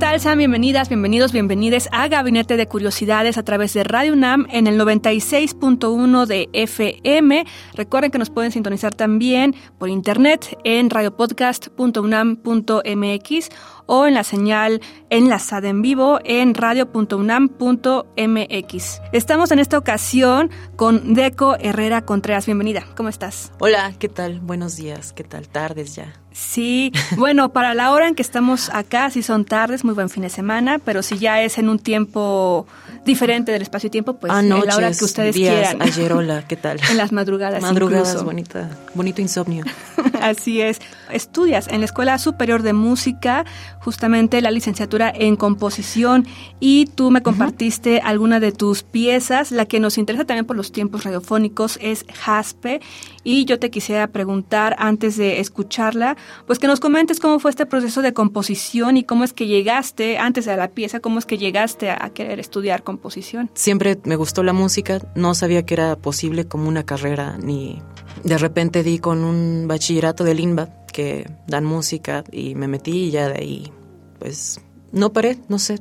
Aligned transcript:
Tal? 0.00 0.18
Sean 0.18 0.38
bienvenidas, 0.38 0.88
bienvenidos, 0.88 1.30
bienvenides 1.30 1.88
a 1.92 2.08
Gabinete 2.08 2.56
de 2.56 2.66
Curiosidades 2.66 3.36
a 3.36 3.42
través 3.42 3.74
de 3.74 3.84
Radio 3.84 4.14
UNAM 4.14 4.46
en 4.50 4.66
el 4.66 4.80
96.1 4.80 6.24
de 6.24 6.48
FM. 6.54 7.44
Recuerden 7.74 8.10
que 8.10 8.16
nos 8.16 8.30
pueden 8.30 8.50
sintonizar 8.50 8.94
también 8.94 9.54
por 9.78 9.90
internet 9.90 10.56
en 10.64 10.88
radiopodcast.unam.mx 10.88 13.48
o 13.90 14.06
en 14.06 14.14
la 14.14 14.22
señal 14.22 14.80
enlazada 15.10 15.68
en 15.68 15.82
vivo 15.82 16.20
en 16.24 16.54
radio.unam.mx. 16.54 19.00
Estamos 19.12 19.50
en 19.50 19.58
esta 19.58 19.78
ocasión 19.78 20.48
con 20.76 21.14
Deco 21.14 21.56
Herrera 21.58 22.02
Contreras. 22.02 22.46
Bienvenida, 22.46 22.86
¿cómo 22.96 23.08
estás? 23.08 23.50
Hola, 23.58 23.92
¿qué 23.98 24.08
tal? 24.08 24.38
Buenos 24.38 24.76
días, 24.76 25.12
¿qué 25.12 25.24
tal? 25.24 25.48
Tardes 25.48 25.96
ya. 25.96 26.12
Sí, 26.32 26.92
bueno, 27.16 27.48
para 27.52 27.74
la 27.74 27.92
hora 27.92 28.08
en 28.08 28.14
que 28.14 28.22
estamos 28.22 28.70
acá, 28.72 29.10
si 29.10 29.22
son 29.22 29.44
tardes, 29.44 29.84
muy 29.84 29.94
buen 29.94 30.08
fin 30.08 30.22
de 30.22 30.30
semana, 30.30 30.78
pero 30.78 31.02
si 31.02 31.18
ya 31.18 31.42
es 31.42 31.58
en 31.58 31.68
un 31.68 31.78
tiempo 31.78 32.66
diferente 33.04 33.52
del 33.52 33.62
espacio 33.62 33.88
y 33.88 33.90
tiempo, 33.90 34.14
pues 34.14 34.32
en 34.32 34.48
la 34.48 34.56
hora 34.56 34.92
que 34.92 35.04
ustedes 35.04 35.34
días, 35.34 35.70
quieran. 35.70 35.82
Ayer, 35.82 36.12
hola, 36.12 36.44
¿qué 36.46 36.56
tal? 36.56 36.80
en 36.90 36.96
las 36.96 37.12
madrugadas. 37.12 37.62
Madrugadas, 37.62 38.08
incluso. 38.08 38.24
bonita, 38.24 38.70
bonito 38.94 39.20
insomnio. 39.20 39.64
Así 40.20 40.60
es. 40.60 40.80
Estudias 41.10 41.68
en 41.68 41.80
la 41.80 41.86
Escuela 41.86 42.18
Superior 42.18 42.62
de 42.62 42.72
Música, 42.72 43.44
justamente 43.80 44.40
la 44.40 44.50
licenciatura 44.50 45.12
en 45.14 45.36
composición, 45.36 46.26
y 46.60 46.86
tú 46.86 47.10
me 47.10 47.22
compartiste 47.22 47.96
uh 47.96 47.98
-huh. 47.98 48.04
alguna 48.04 48.40
de 48.40 48.52
tus 48.52 48.82
piezas. 48.82 49.50
La 49.50 49.64
que 49.64 49.80
nos 49.80 49.98
interesa 49.98 50.24
también 50.24 50.46
por 50.46 50.56
los 50.56 50.70
tiempos 50.70 51.04
radiofónicos 51.04 51.78
es 51.82 52.04
Jaspe, 52.12 52.80
y 53.24 53.44
yo 53.44 53.58
te 53.58 53.70
quisiera 53.70 54.06
preguntar 54.06 54.76
antes 54.78 55.16
de 55.16 55.40
escucharla, 55.40 56.16
pues 56.46 56.58
que 56.58 56.66
nos 56.66 56.80
comentes 56.80 57.20
cómo 57.20 57.38
fue 57.38 57.50
este 57.50 57.66
proceso 57.66 58.02
de 58.02 58.12
composición 58.12 58.96
y 58.96 59.04
cómo 59.04 59.24
es 59.24 59.32
que 59.32 59.46
llegaste, 59.46 60.18
antes 60.18 60.44
de 60.44 60.56
la 60.56 60.68
pieza, 60.68 61.00
cómo 61.00 61.18
es 61.18 61.26
que 61.26 61.36
llegaste 61.36 61.90
a 61.90 62.10
querer 62.10 62.38
estudiar 62.40 62.82
composición. 62.82 63.50
Siempre 63.54 63.98
me 64.04 64.16
gustó 64.16 64.42
la 64.42 64.52
música, 64.52 65.00
no 65.14 65.34
sabía 65.34 65.64
que 65.64 65.74
era 65.74 65.96
posible 65.96 66.46
como 66.46 66.68
una 66.68 66.84
carrera, 66.84 67.36
ni 67.42 67.80
de 68.24 68.38
repente 68.38 68.82
di 68.82 68.98
con 68.98 69.24
un 69.24 69.66
bachillerato 69.68 70.24
de 70.24 70.34
Limba 70.34 70.68
que 70.90 71.30
dan 71.46 71.64
música 71.64 72.24
y 72.30 72.54
me 72.54 72.68
metí 72.68 73.06
y 73.06 73.10
ya 73.10 73.28
de 73.28 73.38
ahí, 73.38 73.72
pues 74.18 74.60
no 74.92 75.12
paré, 75.12 75.38
no 75.48 75.58
sé, 75.58 75.78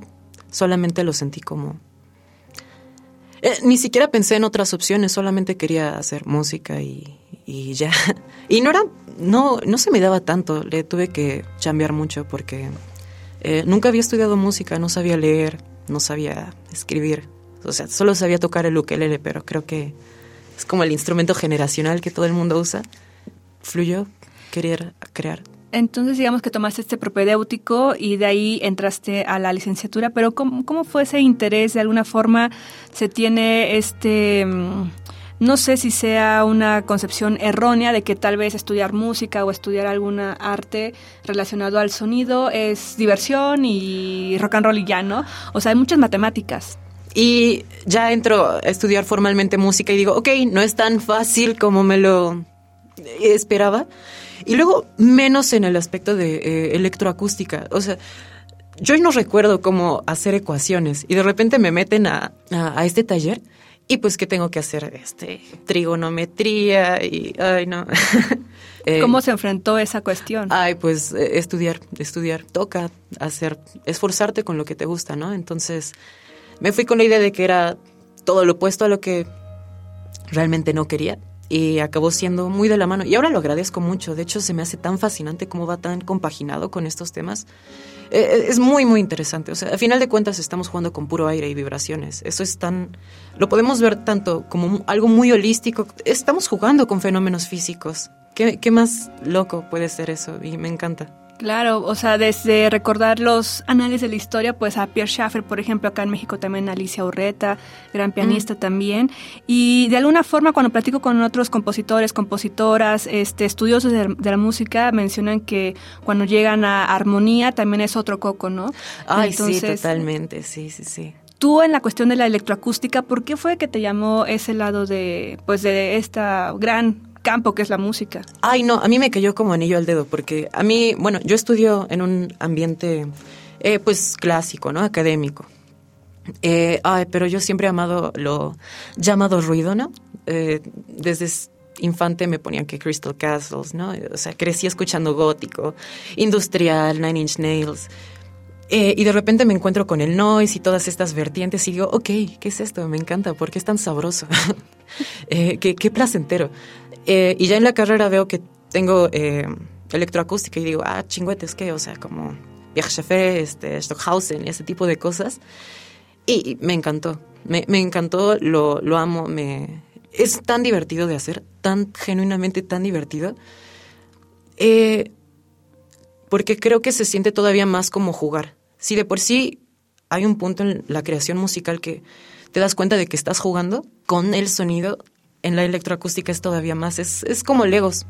solamente 0.52 1.04
lo 1.04 1.14
sentí 1.14 1.42
como... 1.42 1.80
Eh, 3.42 3.58
ni 3.64 3.78
siquiera 3.78 4.12
pensé 4.12 4.36
en 4.36 4.44
otras 4.44 4.74
opciones, 4.74 5.14
solamente 5.14 5.56
quería 5.56 5.98
hacer 5.98 6.26
música 6.26 6.82
y, 6.82 7.20
y 7.46 7.74
ya. 7.74 7.92
Y 8.52 8.62
no 8.62 8.72
era, 8.72 8.84
no, 9.20 9.60
no 9.64 9.78
se 9.78 9.92
me 9.92 10.00
daba 10.00 10.22
tanto, 10.22 10.64
le 10.64 10.84
tuve 10.84 11.10
que 11.10 11.46
chambear 11.60 11.94
mucho 11.94 12.28
porque 12.28 12.68
eh, 13.42 13.64
nunca 13.68 13.90
había 13.90 14.02
estudiado 14.02 14.36
música, 14.36 14.80
no 14.80 14.90
sabía 14.90 15.18
leer, 15.18 15.60
no 15.88 16.00
sabía 16.00 16.52
escribir, 16.74 17.30
o 17.64 17.72
sea, 17.72 17.88
solo 17.88 18.16
sabía 18.16 18.40
tocar 18.40 18.66
el 18.66 18.76
ukelele, 18.76 19.20
pero 19.20 19.46
creo 19.46 19.66
que 19.66 19.94
es 20.58 20.66
como 20.66 20.84
el 20.84 20.92
instrumento 20.92 21.36
generacional 21.36 22.02
que 22.02 22.12
todo 22.12 22.26
el 22.26 22.34
mundo 22.34 22.60
usa. 22.60 22.82
Fluyó 23.62 24.08
querer 24.52 24.94
crear. 25.14 25.42
Entonces, 25.72 26.18
digamos 26.18 26.42
que 26.42 26.50
tomaste 26.50 26.82
este 26.82 26.98
propedéutico 26.98 27.94
y 27.98 28.18
de 28.18 28.26
ahí 28.26 28.60
entraste 28.64 29.24
a 29.24 29.38
la 29.38 29.54
licenciatura, 29.54 30.10
pero 30.10 30.32
¿cómo, 30.32 30.66
cómo 30.66 30.84
fue 30.84 31.04
ese 31.04 31.20
interés? 31.20 31.74
¿De 31.74 31.82
alguna 31.82 32.04
forma 32.06 32.50
se 32.92 33.08
tiene 33.08 33.78
este 33.78 34.48
no 35.40 35.56
sé 35.56 35.78
si 35.78 35.90
sea 35.90 36.44
una 36.44 36.82
concepción 36.82 37.38
errónea 37.40 37.94
de 37.94 38.02
que 38.02 38.16
tal 38.16 38.36
vez 38.36 38.56
estudiar 38.56 38.92
música 38.92 39.46
o 39.46 39.52
estudiar 39.52 39.88
alguna 39.88 40.34
arte 40.34 40.94
relacionado 41.24 41.80
al 41.80 41.92
sonido 41.92 42.50
es 42.50 42.98
diversión 42.98 43.64
y 43.64 44.38
rock 44.38 44.56
and 44.56 44.66
roll 44.66 44.78
y 44.78 44.84
ya, 44.84 45.02
¿no? 45.02 45.24
O 45.54 45.62
sea, 45.62 45.72
hay 45.72 45.78
muchas 45.78 45.98
matemáticas. 45.98 46.78
Y 47.16 47.64
ya 47.86 48.12
entro 48.12 48.50
a 48.50 48.60
estudiar 48.60 49.06
formalmente 49.06 49.58
música 49.58 49.94
y 49.94 49.98
digo, 49.98 50.14
ok, 50.14 50.28
no 50.52 50.62
es 50.62 50.76
tan 50.76 51.00
fácil 51.00 51.58
como 51.58 51.84
me 51.84 51.98
lo 51.98 52.44
esperaba. 53.22 53.88
Y 54.46 54.56
luego, 54.56 54.86
menos 54.98 55.54
en 55.54 55.64
el 55.64 55.76
aspecto 55.76 56.16
de 56.16 56.36
eh, 56.36 56.76
electroacústica. 56.76 57.68
O 57.72 57.82
sea, 57.82 57.98
yo 58.80 58.98
no 58.98 59.12
recuerdo 59.12 59.62
cómo 59.62 60.04
hacer 60.08 60.36
ecuaciones 60.36 61.06
y 61.08 61.16
de 61.16 61.24
repente 61.24 61.60
me 61.60 61.72
meten 61.72 62.08
a, 62.08 62.32
a, 62.52 62.80
a 62.80 62.86
este 62.86 63.04
taller 63.04 63.42
y 63.92 63.98
pues 63.98 64.18
qué 64.18 64.28
tengo 64.28 64.50
que 64.52 64.60
hacer 64.60 64.94
este 64.94 65.42
trigonometría 65.66 67.04
y 67.04 67.34
ay 67.38 67.66
no. 67.66 67.86
Eh, 68.86 69.02
cómo 69.02 69.20
se 69.20 69.30
enfrentó 69.30 69.78
esa 69.78 70.00
cuestión 70.00 70.48
ay 70.54 70.76
pues 70.76 71.12
eh, 71.12 71.38
estudiar 71.38 71.82
estudiar. 71.98 72.46
Toca 72.46 72.90
hacer 73.20 73.60
esforzarte 73.86 74.46
con 74.46 74.58
lo 74.58 74.64
que 74.64 74.74
te 74.74 74.86
gusta 74.86 75.18
no 75.18 75.34
entonces 75.34 75.92
me 76.62 76.72
fui 76.72 76.86
con 76.86 76.98
la 76.98 77.04
idea 77.04 77.20
de 77.20 77.34
que 77.34 77.44
era 77.44 77.78
todo 78.24 78.46
lo 78.46 78.54
opuesto 78.54 78.86
a 78.86 78.88
lo 78.88 79.02
que 79.02 79.28
realmente 80.32 80.74
no 80.74 80.88
quería 80.88 81.20
y 81.50 81.80
acabó 81.80 82.12
siendo 82.12 82.50
muy 82.50 82.70
de 82.70 82.78
la 82.78 82.88
mano 82.88 83.04
y 83.04 83.16
ahora 83.16 83.30
lo 83.30 83.40
agradezco 83.40 83.82
mucho 83.82 84.16
de 84.16 84.22
hecho 84.22 84.40
se 84.40 84.54
me 84.54 84.62
hace 84.62 84.78
tan 84.78 85.00
fascinante 85.00 85.48
cómo 85.48 85.66
va 85.66 85.78
tan 85.78 86.00
compaginado 86.00 86.70
con 86.70 86.86
estos 86.86 87.12
temas 87.12 87.48
eh, 88.12 88.46
es 88.48 88.60
muy, 88.60 88.86
muy 88.86 89.00
interesante. 89.00 89.52
O 89.52 89.56
sea, 89.56 89.74
a 89.74 89.78
final 89.78 90.00
de 90.00 90.10
cuentas 90.10 90.40
estamos 90.40 90.68
jugando 90.68 90.92
con 90.94 91.08
puro 91.08 91.28
aire 91.28 91.50
y 91.50 91.54
vibraciones. 91.54 92.22
Eso 92.26 92.44
es 92.44 92.58
tan... 92.58 92.98
Lo 93.38 93.50
podemos 93.50 93.82
ver 93.82 94.04
tanto 94.04 94.46
como 94.50 94.84
algo 94.88 95.08
muy 95.08 95.32
holístico. 95.32 95.88
Estamos 96.06 96.48
jugando 96.48 96.88
con 96.88 97.02
fenómenos 97.02 97.48
físicos. 97.48 98.10
¿Qué, 98.34 98.58
qué 98.58 98.72
más 98.72 99.12
loco 99.24 99.66
puede 99.70 99.90
ser 99.90 100.10
eso? 100.10 100.40
Y 100.42 100.58
me 100.58 100.70
encanta. 100.70 101.14
Claro, 101.40 101.82
o 101.86 101.96
sea, 101.96 102.18
desde 102.18 102.70
recordar 102.70 103.22
los 103.22 103.64
análisis 103.66 104.02
de 104.02 104.10
la 104.10 104.16
historia, 104.16 104.52
pues 104.60 104.76
a 104.76 104.88
Pierre 104.88 105.10
Schaeffer, 105.10 105.42
por 105.42 105.58
ejemplo, 105.58 105.88
acá 105.88 106.04
en 106.04 106.10
México 106.10 106.38
también 106.38 106.68
Alicia 106.68 107.06
Urreta, 107.06 107.58
gran 107.94 108.12
pianista 108.12 108.56
mm. 108.56 108.58
también. 108.58 109.10
Y 109.48 109.88
de 109.88 109.96
alguna 109.96 110.24
forma, 110.24 110.52
cuando 110.52 110.70
platico 110.70 111.00
con 111.00 111.22
otros 111.22 111.50
compositores, 111.50 112.12
compositoras, 112.12 113.08
este, 113.08 113.46
estudiosos 113.46 113.94
de, 113.94 114.14
de 114.20 114.32
la 114.32 114.36
música, 114.36 114.92
mencionan 114.92 115.40
que 115.40 115.78
cuando 116.04 116.26
llegan 116.26 116.66
a 116.66 116.84
armonía 116.94 117.54
también 117.54 117.80
es 117.80 117.96
otro 117.96 118.20
coco, 118.20 118.50
¿no? 118.50 118.74
Ay, 119.08 119.30
Entonces, 119.30 119.62
sí, 119.62 119.68
totalmente, 119.78 120.44
sí, 120.44 120.70
sí, 120.70 120.84
sí. 120.84 121.14
Tú 121.38 121.62
en 121.62 121.72
la 121.72 121.80
cuestión 121.80 122.10
de 122.10 122.18
la 122.18 122.26
electroacústica, 122.26 123.02
¿por 123.02 123.24
qué 123.24 123.38
fue 123.38 123.58
que 123.58 123.70
te 123.70 123.80
llamó 123.80 124.26
ese 124.26 124.54
lado 124.54 124.86
de, 124.86 125.40
pues, 125.46 125.62
de 125.62 125.96
esta 125.96 126.54
gran 126.58 127.09
campo 127.22 127.54
que 127.54 127.62
es 127.62 127.70
la 127.70 127.78
música. 127.78 128.22
Ay, 128.42 128.64
no, 128.64 128.76
a 128.76 128.88
mí 128.88 129.00
me 129.00 129.12
cayó 129.12 129.36
como 129.36 129.54
anillo 129.54 129.78
al 129.78 129.86
dedo, 129.86 130.06
porque 130.06 130.50
a 130.54 130.64
mí, 130.64 130.96
bueno, 130.98 131.20
yo 131.24 131.36
estudio 131.36 131.88
en 131.90 132.02
un 132.02 132.34
ambiente, 132.40 133.08
eh, 133.60 133.80
pues, 133.80 134.18
clásico, 134.18 134.72
¿no? 134.72 134.82
Académico. 134.82 135.46
Eh, 136.42 136.80
ay, 136.84 137.06
pero 137.12 137.28
yo 137.28 137.40
siempre 137.40 137.68
he 137.68 137.70
amado 137.70 138.12
lo 138.16 138.56
llamado 138.98 139.42
ruido, 139.42 139.76
¿no? 139.76 139.92
Eh, 140.26 140.62
desde 140.88 141.28
infante 141.80 142.28
me 142.28 142.40
ponían 142.40 142.66
que 142.66 142.78
Crystal 142.78 143.16
Castles, 143.16 143.74
¿no? 143.74 143.94
O 144.14 144.18
sea, 144.18 144.34
crecí 144.34 144.68
escuchando 144.68 145.14
gótico, 145.14 145.76
industrial, 146.16 147.02
Nine 147.02 147.22
Inch 147.22 147.40
Nails. 147.40 147.90
Eh, 148.72 148.94
y 148.96 149.04
de 149.04 149.12
repente 149.12 149.46
me 149.46 149.54
encuentro 149.56 149.88
con 149.88 150.00
el 150.00 150.16
noise 150.16 150.58
y 150.58 150.62
todas 150.62 150.88
estas 150.88 151.16
vertientes 151.16 151.68
y 151.68 151.72
digo, 151.72 151.90
ok, 151.92 152.04
¿qué 152.04 152.50
es 152.50 152.60
esto? 152.60 152.88
Me 152.88 152.98
encanta, 152.98 153.34
¿por 153.34 153.50
qué 153.50 153.58
es 153.58 153.66
tan 153.66 153.80
sabroso? 153.80 154.28
qué, 155.30 155.58
qué, 155.58 155.92
placentero. 155.92 156.52
Eh, 157.06 157.36
y 157.40 157.48
ya 157.48 157.58
en 157.58 157.64
la 157.64 157.74
carrera 157.74 158.10
veo 158.10 158.28
que 158.28 158.42
tengo 158.72 159.10
eh, 159.12 159.48
electroacústica 159.92 160.60
y 160.60 160.64
digo, 160.64 160.84
ah, 160.86 161.06
chingüetes, 161.08 161.56
¿qué? 161.56 161.72
O 161.72 161.80
sea, 161.80 161.96
como 161.96 162.38
Bierchefe, 162.74 163.42
este, 163.42 163.82
Stockhausen, 163.82 164.48
ese 164.48 164.64
tipo 164.64 164.86
de 164.86 164.98
cosas. 164.98 165.40
Y, 166.26 166.52
y 166.52 166.56
me 166.62 166.74
encantó, 166.74 167.20
me, 167.44 167.66
me 167.68 167.80
encantó, 167.80 168.38
lo, 168.40 168.82
lo 168.82 168.98
amo, 168.98 169.28
me... 169.28 169.82
Es 170.12 170.42
tan 170.42 170.64
divertido 170.64 171.08
de 171.08 171.16
hacer, 171.16 171.44
tan 171.62 171.94
genuinamente 171.94 172.62
tan 172.62 172.84
divertido. 172.84 173.36
Eh, 174.58 175.12
porque 176.30 176.58
creo 176.58 176.82
que 176.82 176.92
se 176.92 177.06
siente 177.06 177.32
todavía 177.32 177.66
más 177.66 177.90
como 177.90 178.14
jugar. 178.14 178.56
Si 178.78 178.96
de 178.96 179.06
por 179.06 179.20
sí 179.20 179.60
hay 180.10 180.26
un 180.26 180.38
punto 180.38 180.64
en 180.64 180.84
la 180.88 181.04
creación 181.04 181.38
musical 181.38 181.82
que 181.82 182.04
te 182.52 182.60
das 182.60 182.76
cuenta 182.76 182.98
de 182.98 183.08
que 183.08 183.16
estás 183.16 183.40
jugando 183.40 183.86
con 184.06 184.34
el 184.34 184.50
sonido, 184.50 184.98
en 185.44 185.56
la 185.56 185.64
electroacústica 185.64 186.32
es 186.32 186.42
todavía 186.42 186.76
más, 186.76 187.00
es, 187.00 187.24
es 187.24 187.44
como 187.44 187.66
Legos. 187.66 188.06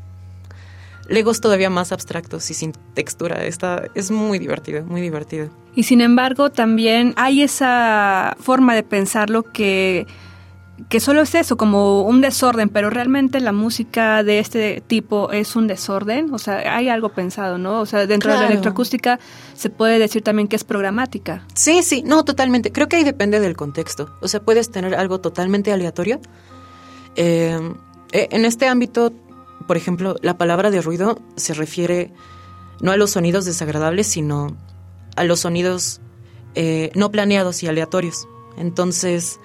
Legos 1.08 1.40
todavía 1.40 1.70
más 1.70 1.90
abstractos 1.90 2.50
y 2.50 2.54
sin 2.54 2.72
textura. 2.94 3.44
Está, 3.44 3.84
es 3.96 4.12
muy 4.12 4.38
divertido, 4.38 4.84
muy 4.84 5.00
divertido. 5.00 5.50
Y 5.74 5.82
sin 5.82 6.00
embargo, 6.00 6.50
también 6.50 7.14
hay 7.16 7.42
esa 7.42 8.36
forma 8.38 8.74
de 8.74 8.84
pensarlo 8.84 9.42
que 9.42 10.06
que 10.88 11.00
solo 11.00 11.22
es 11.22 11.34
eso, 11.34 11.56
como 11.56 12.02
un 12.02 12.20
desorden, 12.20 12.68
pero 12.68 12.90
realmente 12.90 13.40
la 13.40 13.52
música 13.52 14.22
de 14.22 14.38
este 14.38 14.82
tipo 14.86 15.30
es 15.30 15.56
un 15.56 15.66
desorden, 15.66 16.32
o 16.32 16.38
sea, 16.38 16.76
hay 16.76 16.88
algo 16.88 17.10
pensado, 17.10 17.58
¿no? 17.58 17.80
O 17.80 17.86
sea, 17.86 18.06
dentro 18.06 18.32
de 18.32 18.38
la 18.38 18.46
electroacústica 18.46 19.18
se 19.54 19.70
puede 19.70 19.98
decir 19.98 20.22
también 20.22 20.48
que 20.48 20.56
es 20.56 20.64
programática. 20.64 21.44
Sí, 21.54 21.82
sí, 21.82 22.02
no, 22.02 22.24
totalmente. 22.24 22.72
Creo 22.72 22.88
que 22.88 22.96
ahí 22.96 23.04
depende 23.04 23.40
del 23.40 23.56
contexto. 23.56 24.10
O 24.20 24.28
sea, 24.28 24.40
puedes 24.40 24.70
tener 24.70 24.94
algo 24.94 25.20
totalmente 25.20 25.72
aleatorio. 25.72 26.20
Eh, 27.16 27.58
en 28.12 28.44
este 28.44 28.66
ámbito, 28.66 29.12
por 29.66 29.76
ejemplo, 29.76 30.16
la 30.22 30.36
palabra 30.38 30.70
de 30.70 30.82
ruido 30.82 31.20
se 31.36 31.54
refiere 31.54 32.10
no 32.80 32.92
a 32.92 32.96
los 32.96 33.10
sonidos 33.10 33.44
desagradables, 33.44 34.06
sino 34.06 34.56
a 35.16 35.24
los 35.24 35.40
sonidos 35.40 36.00
eh, 36.54 36.90
no 36.94 37.10
planeados 37.10 37.62
y 37.62 37.68
aleatorios. 37.68 38.26
Entonces, 38.56 39.38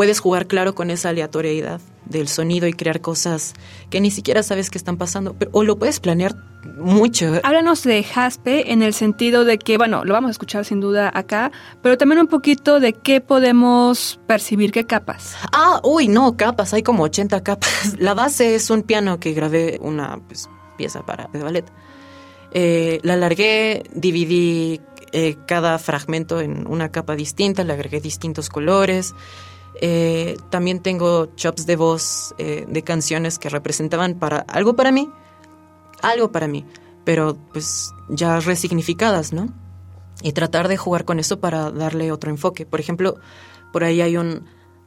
puedes 0.00 0.18
jugar 0.18 0.46
claro 0.46 0.74
con 0.74 0.88
esa 0.88 1.10
aleatoriedad 1.10 1.78
del 2.06 2.26
sonido 2.26 2.66
y 2.66 2.72
crear 2.72 3.02
cosas 3.02 3.52
que 3.90 4.00
ni 4.00 4.10
siquiera 4.10 4.42
sabes 4.42 4.70
que 4.70 4.78
están 4.78 4.96
pasando, 4.96 5.34
pero, 5.34 5.50
o 5.52 5.62
lo 5.62 5.78
puedes 5.78 6.00
planear 6.00 6.34
mucho. 6.78 7.38
Háblanos 7.42 7.82
de 7.82 8.02
Jaspe 8.02 8.72
en 8.72 8.80
el 8.80 8.94
sentido 8.94 9.44
de 9.44 9.58
que, 9.58 9.76
bueno, 9.76 10.06
lo 10.06 10.14
vamos 10.14 10.30
a 10.30 10.32
escuchar 10.32 10.64
sin 10.64 10.80
duda 10.80 11.10
acá, 11.12 11.52
pero 11.82 11.98
también 11.98 12.18
un 12.18 12.28
poquito 12.28 12.80
de 12.80 12.94
qué 12.94 13.20
podemos 13.20 14.18
percibir, 14.26 14.72
qué 14.72 14.86
capas. 14.86 15.36
Ah, 15.52 15.82
uy, 15.84 16.08
no, 16.08 16.34
capas, 16.34 16.72
hay 16.72 16.82
como 16.82 17.02
80 17.02 17.42
capas. 17.42 17.94
La 17.98 18.14
base 18.14 18.54
es 18.54 18.70
un 18.70 18.84
piano 18.84 19.20
que 19.20 19.34
grabé 19.34 19.78
una 19.82 20.18
pues, 20.26 20.48
pieza 20.78 21.04
para 21.04 21.28
de 21.30 21.42
ballet. 21.42 21.66
Eh, 22.52 23.00
la 23.02 23.12
alargué, 23.12 23.82
dividí 23.92 24.80
eh, 25.12 25.36
cada 25.44 25.78
fragmento 25.78 26.40
en 26.40 26.66
una 26.66 26.90
capa 26.90 27.16
distinta, 27.16 27.64
le 27.64 27.74
agregué 27.74 28.00
distintos 28.00 28.48
colores. 28.48 29.14
Eh, 29.80 30.36
también 30.50 30.80
tengo 30.80 31.26
chops 31.36 31.66
de 31.66 31.76
voz 31.76 32.34
eh, 32.38 32.66
de 32.68 32.82
canciones 32.82 33.38
que 33.38 33.48
representaban 33.48 34.18
para 34.18 34.38
algo 34.40 34.76
para 34.76 34.92
mí, 34.92 35.10
algo 36.02 36.32
para 36.32 36.48
mí, 36.48 36.64
pero 37.04 37.36
pues 37.52 37.92
ya 38.08 38.40
resignificadas, 38.40 39.32
¿no? 39.32 39.48
Y 40.22 40.32
tratar 40.32 40.68
de 40.68 40.76
jugar 40.76 41.04
con 41.04 41.18
eso 41.18 41.40
para 41.40 41.70
darle 41.70 42.12
otro 42.12 42.30
enfoque. 42.30 42.66
Por 42.66 42.80
ejemplo, 42.80 43.16
por 43.72 43.84
ahí 43.84 44.00
hay 44.00 44.16
un... 44.16 44.44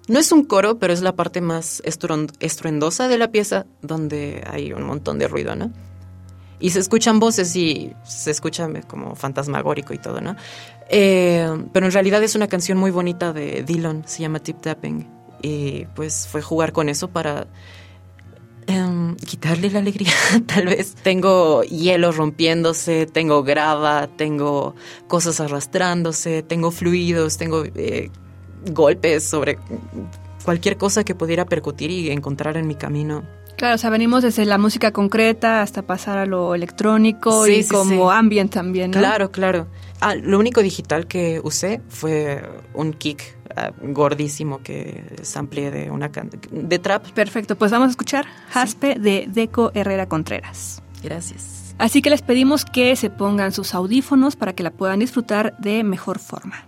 No 0.08 0.20
es 0.20 0.32
un 0.32 0.44
coro, 0.44 0.80
pero 0.80 0.92
es 0.92 1.02
la 1.02 1.16
parte 1.16 1.40
más 1.40 1.82
estruendosa 1.86 3.08
de 3.08 3.18
la 3.18 3.32
pieza 3.32 3.66
donde 3.82 4.44
hay 4.46 4.74
un 4.74 4.84
montón 4.84 5.18
de 5.18 5.30
ruido, 5.30 5.56
¿no? 5.56 5.72
Y 6.64 6.70
se 6.70 6.80
escuchan 6.80 7.20
voces 7.20 7.54
y 7.58 7.94
se 8.06 8.32
escucha 8.32 8.70
como 8.88 9.16
fantasmagórico 9.16 9.94
y 9.94 9.98
todo, 9.98 10.22
¿no? 10.22 10.38
Eh, 10.90 11.46
pero 11.74 11.88
en 11.88 11.92
realidad 11.92 12.24
es 12.24 12.36
una 12.36 12.48
canción 12.48 12.78
muy 12.78 12.90
bonita 12.90 13.34
de 13.34 13.64
Dylan, 13.64 14.04
se 14.08 14.22
llama 14.22 14.40
Tip 14.40 14.62
Tapping. 14.62 15.06
Y 15.42 15.88
pues 15.94 16.26
fue 16.26 16.42
jugar 16.42 16.72
con 16.72 16.88
eso 16.88 17.10
para 17.10 17.48
em, 18.66 19.18
quitarle 19.18 19.72
la 19.72 19.80
alegría, 19.80 20.14
tal 20.46 20.68
vez. 20.68 20.96
Tengo 20.96 21.64
hielo 21.64 22.14
rompiéndose, 22.14 23.08
tengo 23.08 23.44
grava, 23.44 24.08
tengo 24.16 24.74
cosas 25.10 25.42
arrastrándose, 25.42 26.44
tengo 26.44 26.72
fluidos, 26.72 27.38
tengo 27.38 27.66
eh, 27.66 28.10
golpes 28.72 29.26
sobre 29.26 29.60
cualquier 30.46 30.78
cosa 30.78 31.04
que 31.04 31.14
pudiera 31.14 31.44
percutir 31.44 31.92
y 31.92 32.10
encontrar 32.10 32.56
en 32.56 32.68
mi 32.68 32.76
camino. 32.76 33.26
Claro, 33.64 33.76
o 33.76 33.78
sea, 33.78 33.90
venimos 33.92 34.24
desde 34.24 34.44
la 34.44 34.58
música 34.58 34.92
concreta 34.92 35.62
hasta 35.62 35.84
pasar 35.84 36.18
a 36.18 36.26
lo 36.26 36.54
electrónico 36.54 37.48
y 37.48 37.66
como 37.66 38.12
ambient 38.12 38.52
también, 38.52 38.92
¿no? 38.92 39.00
Claro, 39.00 39.32
claro. 39.32 39.68
Ah, 40.02 40.16
lo 40.16 40.38
único 40.38 40.62
digital 40.62 41.08
que 41.08 41.40
usé 41.46 41.82
fue 41.88 42.44
un 42.74 42.92
kick 42.92 43.24
ah, 43.56 43.72
gordísimo 43.82 44.62
que 44.62 45.16
sample 45.22 45.72
de 45.72 45.90
una 45.90 46.12
de 46.52 46.80
trap. 46.80 47.10
Perfecto, 47.12 47.58
pues 47.58 47.72
vamos 47.72 47.88
a 47.88 47.92
escuchar 47.92 48.26
Jaspe 48.50 48.96
de 49.00 49.28
Deco 49.30 49.72
Herrera 49.74 50.10
Contreras. 50.10 50.84
Gracias. 51.02 51.74
Así 51.78 52.02
que 52.02 52.10
les 52.10 52.22
pedimos 52.22 52.66
que 52.66 52.94
se 52.98 53.10
pongan 53.10 53.54
sus 53.54 53.74
audífonos 53.74 54.36
para 54.36 54.52
que 54.52 54.64
la 54.64 54.72
puedan 54.72 55.00
disfrutar 55.00 55.56
de 55.60 55.86
mejor 55.86 56.20
forma. 56.20 56.68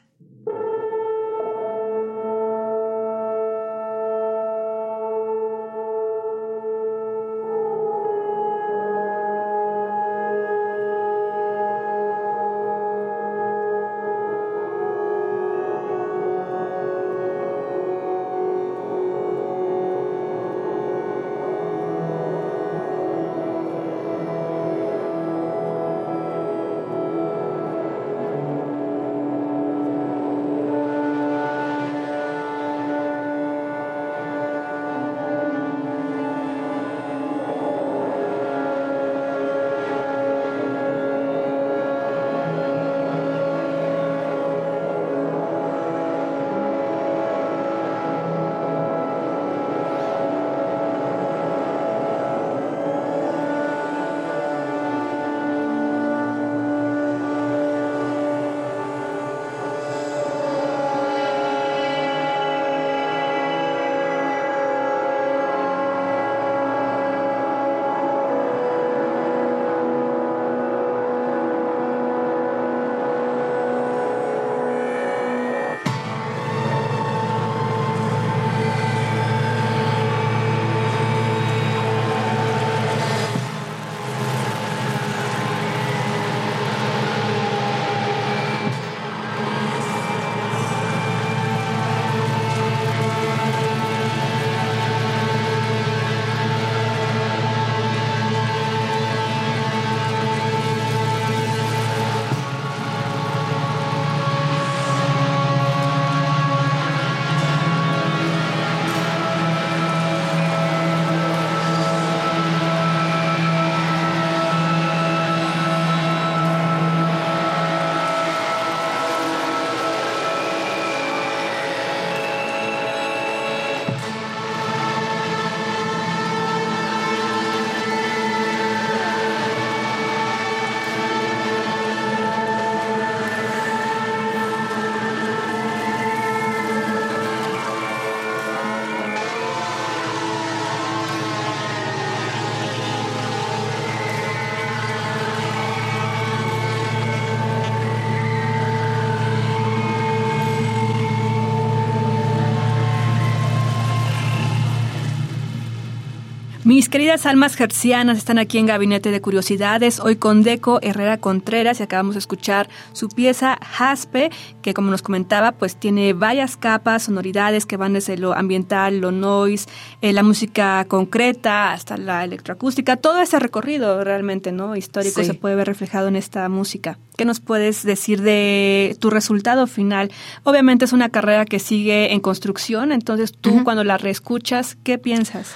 Mis 156.81 156.89
queridas 156.89 157.27
almas 157.27 157.55
gercianas 157.55 158.17
están 158.17 158.39
aquí 158.39 158.57
en 158.57 158.65
Gabinete 158.65 159.11
de 159.11 159.21
Curiosidades, 159.21 159.99
hoy 159.99 160.15
con 160.15 160.41
Deco 160.41 160.79
Herrera 160.81 161.19
Contreras 161.19 161.79
y 161.79 161.83
acabamos 161.83 162.15
de 162.15 162.19
escuchar 162.19 162.69
su 162.93 163.07
pieza 163.07 163.59
Jaspe, 163.61 164.31
que 164.63 164.73
como 164.73 164.89
nos 164.89 165.03
comentaba, 165.03 165.51
pues 165.51 165.75
tiene 165.75 166.13
varias 166.13 166.57
capas, 166.57 167.03
sonoridades 167.03 167.67
que 167.67 167.77
van 167.77 167.93
desde 167.93 168.17
lo 168.17 168.33
ambiental, 168.33 168.97
lo 168.97 169.11
noise, 169.11 169.69
eh, 170.01 170.11
la 170.11 170.23
música 170.23 170.83
concreta, 170.87 171.71
hasta 171.71 171.97
la 171.97 172.23
electroacústica, 172.23 172.97
todo 172.97 173.21
ese 173.21 173.37
recorrido 173.37 174.03
realmente, 174.03 174.51
¿no? 174.51 174.75
Histórico 174.75 175.23
se 175.23 175.35
puede 175.35 175.53
ver 175.53 175.67
reflejado 175.67 176.07
en 176.07 176.15
esta 176.15 176.49
música. 176.49 176.97
¿Qué 177.15 177.25
nos 177.25 177.41
puedes 177.41 177.83
decir 177.83 178.23
de 178.23 178.97
tu 178.99 179.11
resultado 179.11 179.67
final? 179.67 180.11
Obviamente 180.45 180.85
es 180.85 180.93
una 180.93 181.09
carrera 181.09 181.45
que 181.45 181.59
sigue 181.59 182.11
en 182.11 182.21
construcción, 182.21 182.91
entonces 182.91 183.33
tú 183.39 183.63
cuando 183.63 183.83
la 183.83 183.99
reescuchas, 183.99 184.77
¿qué 184.83 184.97
piensas? 184.97 185.53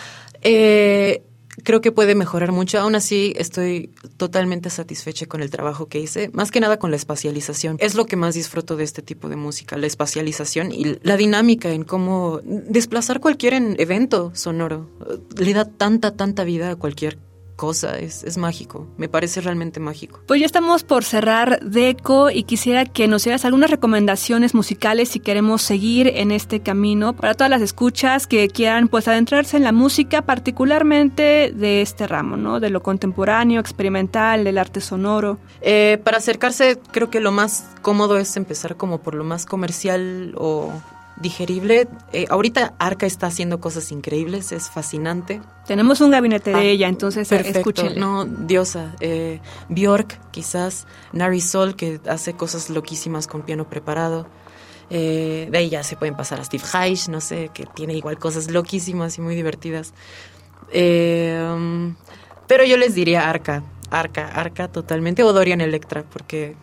Eh, 0.48 1.24
creo 1.64 1.82
que 1.82 1.92
puede 1.92 2.16
mejorar 2.16 2.52
mucho. 2.52 2.80
Aún 2.80 2.96
así, 2.96 3.34
estoy 3.36 3.90
totalmente 4.18 4.70
satisfecha 4.70 5.26
con 5.26 5.42
el 5.42 5.50
trabajo 5.50 5.88
que 5.88 6.00
hice, 6.00 6.30
más 6.34 6.52
que 6.52 6.60
nada 6.60 6.78
con 6.78 6.92
la 6.92 6.98
espacialización. 6.98 7.78
Es 7.80 7.96
lo 7.96 8.06
que 8.06 8.16
más 8.16 8.36
disfruto 8.36 8.78
de 8.78 8.84
este 8.84 9.02
tipo 9.02 9.28
de 9.28 9.36
música, 9.36 9.76
la 9.76 9.88
espacialización 9.88 10.72
y 10.72 10.98
la 11.02 11.18
dinámica 11.18 11.70
en 11.70 11.84
cómo 11.84 12.40
desplazar 12.44 13.20
cualquier 13.20 13.54
evento 13.80 14.32
sonoro. 14.36 14.88
Le 15.36 15.54
da 15.54 15.66
tanta, 15.66 16.16
tanta 16.16 16.44
vida 16.44 16.72
a 16.72 16.76
cualquier 16.76 17.18
cosa, 17.56 17.98
es, 17.98 18.24
es, 18.24 18.38
mágico, 18.38 18.88
me 18.98 19.08
parece 19.08 19.42
realmente 19.42 19.80
mágico. 19.80 20.20
Pues 20.28 20.40
ya 20.40 20.46
estamos 20.46 20.84
por 20.84 21.04
cerrar 21.04 21.60
Deco 21.62 22.30
y 22.30 22.44
quisiera 22.44 22.86
que 22.86 23.08
nos 23.08 23.24
dieras 23.24 23.46
algunas 23.46 23.70
recomendaciones 23.70 24.54
musicales 24.54 25.10
si 25.10 25.20
queremos 25.20 25.62
seguir 25.62 26.12
en 26.16 26.32
este 26.32 26.60
camino 26.60 27.16
para 27.16 27.34
todas 27.34 27.50
las 27.50 27.62
escuchas 27.62 28.28
que 28.28 28.48
quieran 28.50 28.88
pues 28.88 29.08
adentrarse 29.08 29.58
en 29.58 29.64
la 29.64 29.72
música, 29.72 30.24
particularmente 30.24 31.54
de 31.56 31.82
este 31.82 32.08
ramo, 32.08 32.38
¿no? 32.38 32.60
De 32.60 32.70
lo 32.70 32.84
contemporáneo, 32.84 33.60
experimental, 33.62 34.44
del 34.44 34.58
arte 34.58 34.82
sonoro. 34.82 35.40
Eh, 35.62 36.00
para 36.04 36.18
acercarse 36.18 36.80
creo 36.92 37.10
que 37.10 37.20
lo 37.20 37.32
más 37.32 37.70
cómodo 37.82 38.18
es 38.18 38.36
empezar 38.38 38.78
como 38.78 39.00
por 39.00 39.16
lo 39.16 39.24
más 39.24 39.46
comercial 39.46 40.34
o 40.38 40.72
digerible. 41.18 41.88
Eh, 42.12 42.26
ahorita 42.30 42.74
Arca 42.80 43.06
está 43.06 43.28
haciendo 43.28 43.60
cosas 43.60 43.92
increíbles, 43.92 44.52
es 44.52 44.70
fascinante. 44.70 45.42
Tenemos 45.66 46.02
un 46.02 46.12
gabinete 46.12 46.52
de 46.52 46.58
ah, 46.58 46.64
ella, 46.64 46.88
entonces 46.88 47.32
escúchenle. 47.32 48.00
No, 48.00 48.26
diosa. 48.26 48.96
Eh, 49.00 49.40
Bjork, 49.70 50.20
quizás. 50.32 50.88
Nari 51.14 51.42
Sol, 51.42 51.76
que 51.76 52.00
hace 52.08 52.34
cosas 52.34 52.70
loquísimas 52.70 53.28
con 53.28 53.44
piano 53.44 53.70
preparado. 53.70 54.28
Eh, 54.90 55.48
de 55.52 55.58
ahí 55.58 55.70
ya 55.70 55.84
se 55.84 55.96
pueden 55.96 56.16
pasar 56.16 56.40
a 56.40 56.44
Steve 56.44 56.64
Reich, 56.72 57.08
no 57.08 57.22
sé, 57.22 57.50
que 57.54 57.66
tiene 57.66 57.94
igual 57.96 58.20
cosas 58.20 58.52
loquísimas 58.52 59.18
y 59.18 59.22
muy 59.22 59.36
divertidas. 59.36 59.94
Um, 60.68 61.96
pero 62.48 62.64
yo 62.66 62.78
les 62.78 62.94
diría 62.94 63.30
Arca, 63.30 63.64
Arca, 63.90 64.28
Arca 64.28 64.68
totalmente, 64.68 65.24
o 65.24 65.34
Dorian 65.34 65.62
Electra, 65.62 66.04
porque 66.04 66.56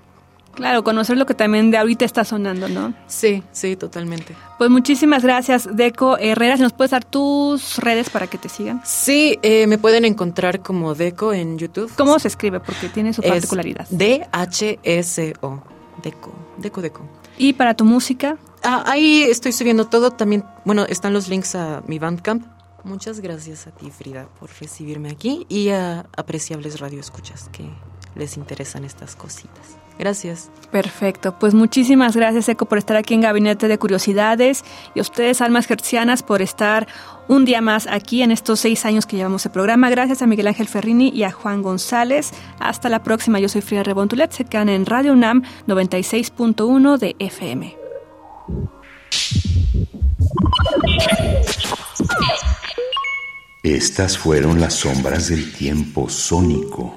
Claro, 0.55 0.85
conocer 0.85 1.17
lo 1.17 1.27
que 1.27 1.35
también 1.35 1.71
de 1.71 1.79
ahorita 1.79 2.05
está 2.05 2.25
sonando, 2.25 2.69
¿no? 2.69 2.95
Sí, 3.07 3.43
sí, 3.53 3.77
totalmente. 3.77 4.35
Pues 4.59 4.71
muchísimas 4.71 5.23
gracias, 5.23 5.69
Deco 5.73 6.19
Herrera. 6.19 6.57
¿Nos 6.57 6.73
puedes 6.73 6.91
dar 6.91 7.05
tus 7.05 7.79
redes 7.79 8.11
para 8.11 8.27
que 8.27 8.39
te 8.39 8.49
sigan? 8.49 8.83
Sí, 8.85 9.39
eh, 9.43 9.67
me 9.67 9.79
pueden 9.79 10.05
encontrar 10.05 10.61
como 10.61 10.95
Deco 10.95 11.33
en 11.33 11.59
YouTube. 11.59 11.91
¿Cómo 11.97 12.19
se 12.19 12.29
escribe? 12.29 12.61
Porque 12.61 12.89
tiene 12.89 13.13
su 13.13 13.23
particularidad. 13.23 13.87
D-H-S-O. 13.91 15.63
Deco, 16.03 16.33
Deco, 16.59 16.83
Deco. 16.83 17.03
¿Y 17.39 17.55
para 17.55 17.75
tu 17.75 17.85
música? 17.85 18.37
Ah, 18.63 18.85
ahí 18.87 19.23
estoy 19.23 19.53
subiendo 19.53 19.87
todo. 19.87 20.11
También, 20.11 20.45
bueno, 20.65 20.85
están 20.85 21.13
los 21.13 21.29
links 21.29 21.55
a 21.55 21.83
mi 21.87 21.99
Bandcamp. 21.99 22.47
Muchas 22.85 23.21
gracias 23.21 23.67
a 23.67 23.71
ti, 23.71 23.91
Frida, 23.91 24.29
por 24.41 24.51
recibirme 24.61 25.11
aquí 25.11 25.47
y 25.49 25.69
a 25.69 26.07
apreciables 26.17 26.81
radioescuchas 26.81 27.49
que 27.51 27.71
les 28.15 28.37
interesan 28.37 28.85
estas 28.85 29.17
cositas. 29.17 29.77
Gracias. 29.99 30.51
Perfecto. 30.71 31.39
Pues 31.39 31.55
muchísimas 31.55 32.17
gracias, 32.17 32.49
Eco, 32.49 32.67
por 32.67 32.79
estar 32.79 32.97
aquí 32.97 33.15
en 33.15 33.21
Gabinete 33.21 33.69
de 33.69 33.79
Curiosidades 33.79 34.65
y 34.95 34.99
a 34.99 35.03
ustedes, 35.03 35.41
almas 35.41 35.67
gercianas, 35.67 36.23
por 36.23 36.43
estar 36.43 36.89
un 37.29 37.45
día 37.45 37.61
más 37.61 37.87
aquí 37.87 38.23
en 38.23 38.31
estos 38.31 38.61
seis 38.61 38.85
años 38.85 39.07
que 39.07 39.17
llevamos 39.17 39.45
el 39.47 39.53
programa. 39.53 39.91
Gracias 39.91 40.23
a 40.23 40.27
Miguel 40.27 40.49
Ángel 40.49 40.67
Ferrini 40.67 41.11
y 41.11 41.25
a 41.25 41.31
Juan 41.31 41.63
González. 41.63 42.33
Hasta 42.59 42.89
la 42.89 43.03
próxima. 43.03 43.39
Yo 43.39 43.49
soy 43.49 43.61
Frida 43.61 43.83
Rebontulet. 43.83 44.33
Se 44.33 44.45
quedan 44.45 44.71
en 44.71 44.87
Radio 44.87 45.13
UNAM 45.13 45.43
96.1 45.67 46.99
de 46.99 47.15
FM. 47.19 47.77
Estas 53.63 54.19
fueron 54.19 54.59
las 54.59 54.75
sombras 54.75 55.29
del 55.29 55.53
tiempo 55.53 56.09
sónico. 56.09 56.97